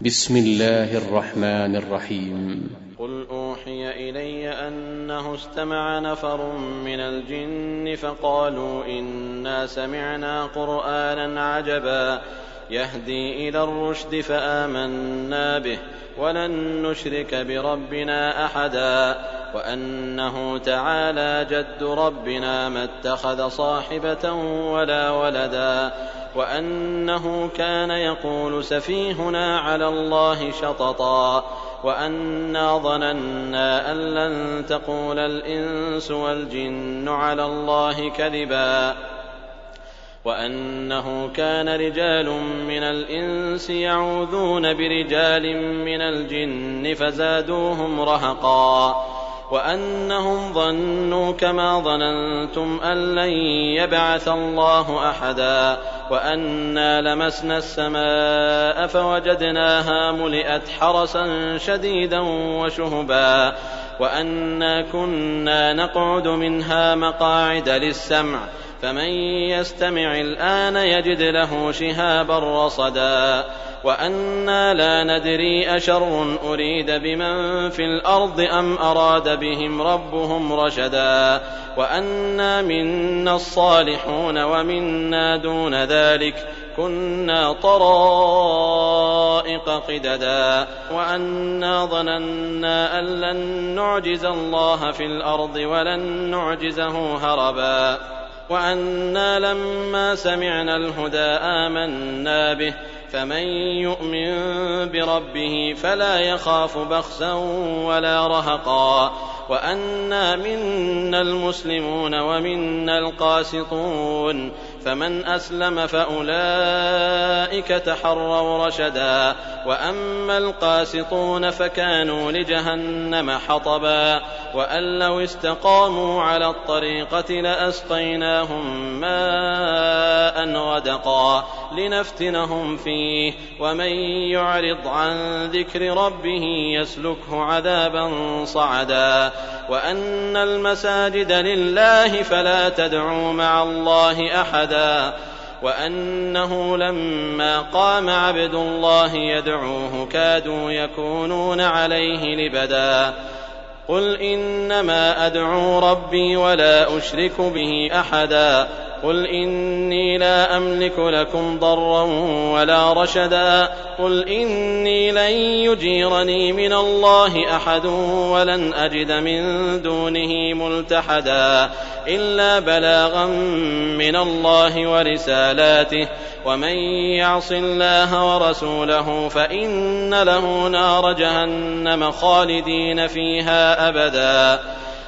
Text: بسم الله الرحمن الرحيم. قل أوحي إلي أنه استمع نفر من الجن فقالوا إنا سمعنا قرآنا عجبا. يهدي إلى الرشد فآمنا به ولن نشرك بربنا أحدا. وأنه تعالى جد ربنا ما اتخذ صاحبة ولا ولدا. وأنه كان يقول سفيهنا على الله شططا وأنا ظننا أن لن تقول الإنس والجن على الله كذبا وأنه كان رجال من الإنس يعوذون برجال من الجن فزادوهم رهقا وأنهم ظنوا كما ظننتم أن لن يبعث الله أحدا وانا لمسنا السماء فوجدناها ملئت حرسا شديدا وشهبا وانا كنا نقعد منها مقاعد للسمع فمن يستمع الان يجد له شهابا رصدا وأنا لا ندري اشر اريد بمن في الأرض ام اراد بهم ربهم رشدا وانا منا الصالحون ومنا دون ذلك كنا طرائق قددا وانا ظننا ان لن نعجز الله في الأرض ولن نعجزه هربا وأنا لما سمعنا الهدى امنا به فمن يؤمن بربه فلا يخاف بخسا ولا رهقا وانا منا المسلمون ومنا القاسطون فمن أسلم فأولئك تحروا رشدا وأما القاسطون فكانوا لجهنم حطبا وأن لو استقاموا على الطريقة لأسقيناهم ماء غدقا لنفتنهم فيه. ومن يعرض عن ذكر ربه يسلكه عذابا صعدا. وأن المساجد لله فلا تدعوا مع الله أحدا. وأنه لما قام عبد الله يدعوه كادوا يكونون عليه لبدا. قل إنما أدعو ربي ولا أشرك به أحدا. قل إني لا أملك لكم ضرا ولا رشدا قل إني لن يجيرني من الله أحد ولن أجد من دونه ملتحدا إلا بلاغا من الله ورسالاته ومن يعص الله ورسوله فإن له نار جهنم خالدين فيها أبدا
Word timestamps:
بسم 0.00 0.36
الله 0.36 0.98
الرحمن 0.98 1.76
الرحيم. 1.76 2.70
قل 2.98 3.26
أوحي 3.30 4.10
إلي 4.10 4.68
أنه 4.68 5.34
استمع 5.34 5.98
نفر 5.98 6.52
من 6.84 7.00
الجن 7.00 7.96
فقالوا 7.96 8.84
إنا 8.84 9.66
سمعنا 9.66 10.44
قرآنا 10.44 11.54
عجبا. 11.54 12.20
يهدي 12.70 13.48
إلى 13.48 13.64
الرشد 13.64 14.20
فآمنا 14.20 15.58
به 15.58 15.78
ولن 16.18 16.82
نشرك 16.82 17.34
بربنا 17.34 18.44
أحدا. 18.44 19.16
وأنه 19.54 20.58
تعالى 20.58 21.46
جد 21.50 21.82
ربنا 21.82 22.68
ما 22.68 22.84
اتخذ 22.84 23.48
صاحبة 23.48 24.32
ولا 24.72 25.10
ولدا. 25.10 25.92
وأنه 26.36 27.50
كان 27.56 27.90
يقول 27.90 28.64
سفيهنا 28.64 29.58
على 29.60 29.88
الله 29.88 30.50
شططا 30.50 31.44
وأنا 31.84 32.78
ظننا 32.78 33.92
أن 33.92 33.96
لن 33.96 34.66
تقول 34.66 35.18
الإنس 35.18 36.10
والجن 36.10 37.08
على 37.08 37.44
الله 37.44 38.10
كذبا 38.10 38.96
وأنه 40.24 41.30
كان 41.34 41.68
رجال 41.68 42.30
من 42.68 42.82
الإنس 42.82 43.70
يعوذون 43.70 44.74
برجال 44.74 45.56
من 45.84 46.00
الجن 46.00 46.94
فزادوهم 46.94 48.00
رهقا 48.00 49.04
وأنهم 49.50 50.52
ظنوا 50.52 51.32
كما 51.32 51.80
ظننتم 51.80 52.80
أن 52.84 53.14
لن 53.14 53.30
يبعث 53.76 54.28
الله 54.28 55.10
أحدا 55.10 55.78
وانا 56.10 57.00
لمسنا 57.00 57.58
السماء 57.58 58.86
فوجدناها 58.86 60.12
ملئت 60.12 60.68
حرسا 60.80 61.58
شديدا 61.58 62.20
وشهبا 62.60 63.56
وانا 64.00 64.82
كنا 64.92 65.72
نقعد 65.72 66.28
منها 66.28 66.94
مقاعد 66.94 67.68
للسمع 67.68 68.38
فمن 68.82 69.08
يستمع 69.50 70.20
الان 70.20 70.76
يجد 70.76 71.22
له 71.22 71.72
شهابا 71.72 72.66
رصدا 72.66 73.44
وأنا 73.86 74.74
لا 74.74 75.04
ندري 75.04 75.76
اشر 75.76 76.36
اريد 76.44 76.90
بمن 76.90 77.70
في 77.70 77.84
الأرض 77.84 78.40
ام 78.40 78.78
اراد 78.78 79.40
بهم 79.40 79.82
ربهم 79.82 80.52
رشدا 80.52 81.40
وانا 81.76 82.62
منا 82.62 83.34
الصالحون 83.34 84.42
ومنا 84.42 85.36
دون 85.36 85.74
ذلك 85.74 86.48
كنا 86.76 87.52
طرائق 87.52 88.88
قددا 89.68 90.66
وانا 90.92 91.86
ظننا 91.86 92.98
ان 92.98 93.04
لن 93.04 93.36
نعجز 93.74 94.24
الله 94.24 94.90
في 94.90 95.04
الأرض 95.04 95.56
ولن 95.56 96.00
نعجزه 96.30 97.16
هربا 97.16 97.98
وأنا 98.50 99.38
لما 99.38 100.14
سمعنا 100.14 100.76
الهدى 100.76 101.18
امنا 101.18 102.54
به 102.54 102.74
فمن 103.12 103.42
يؤمن 103.82 104.28
بربه 104.92 105.74
فلا 105.82 106.20
يخاف 106.20 106.78
بخسا 106.78 107.32
ولا 107.86 108.26
رهقا 108.26 109.12
وانا 109.48 110.36
منا 110.36 111.20
المسلمون 111.20 112.14
ومنا 112.14 112.98
القاسطون 112.98 114.52
فمن 114.84 115.26
أسلم 115.26 115.86
فأولئك 115.86 117.68
تحروا 117.68 118.66
رشدا 118.66 119.34
وأما 119.66 120.38
القاسطون 120.38 121.50
فكانوا 121.50 122.32
لجهنم 122.32 123.30
حطبا 123.30 124.22
وأن 124.54 124.98
لو 124.98 125.20
استقاموا 125.20 126.22
على 126.22 126.46
الطريقة 126.46 127.34
لأسقيناهم 127.34 128.76
ماء 129.00 130.48
غدقا 130.48 131.46
لنفتنهم 131.72 132.76
فيه. 132.76 133.32
ومن 133.60 133.92
يعرض 134.30 134.86
عن 134.86 135.44
ذكر 135.44 135.80
ربه 135.80 136.44
يسلكه 136.80 137.42
عذابا 137.42 138.10
صعدا. 138.44 139.30
وأن 139.68 140.36
المساجد 140.36 141.32
لله 141.32 142.22
فلا 142.22 142.68
تدعوا 142.68 143.32
مع 143.32 143.62
الله 143.62 144.40
أحدا. 144.40 145.12
وأنه 145.62 146.76
لما 146.76 147.60
قام 147.60 148.10
عبد 148.10 148.54
الله 148.54 149.14
يدعوه 149.14 150.08
كادوا 150.12 150.70
يكونون 150.70 151.60
عليه 151.60 152.48
لبدا. 152.48 153.14
قل 153.88 154.20
إنما 154.20 155.26
أدعو 155.26 155.78
ربي 155.78 156.36
ولا 156.36 156.98
أشرك 156.98 157.40
به 157.40 157.90
أحدا. 157.92 158.68
قل 159.02 159.26
إني 159.26 160.18
لا 160.18 160.56
أملك 160.56 160.98
لكم 160.98 161.58
ضرا 161.58 162.02
ولا 162.52 162.92
رشدا 162.92 163.68
قل 163.98 164.28
إني 164.28 165.12
لن 165.12 165.30
يجيرني 165.70 166.52
من 166.52 166.72
الله 166.72 167.56
أحد 167.56 167.86
ولن 168.30 168.74
أجد 168.74 169.12
من 169.12 169.42
دونه 169.82 170.54
ملتحدا 170.54 171.70
إلا 172.08 172.58
بلاغا 172.58 173.26
من 173.96 174.16
الله 174.16 174.90
ورسالاته 174.90 176.08
ومن 176.44 176.76
يعص 177.18 177.52
الله 177.52 178.34
ورسوله 178.34 179.28
فإن 179.28 180.14
له 180.14 180.68
نار 180.68 181.12
جهنم 181.12 182.10
خالدين 182.10 183.06
فيها 183.06 183.88
أبدا 183.88 184.60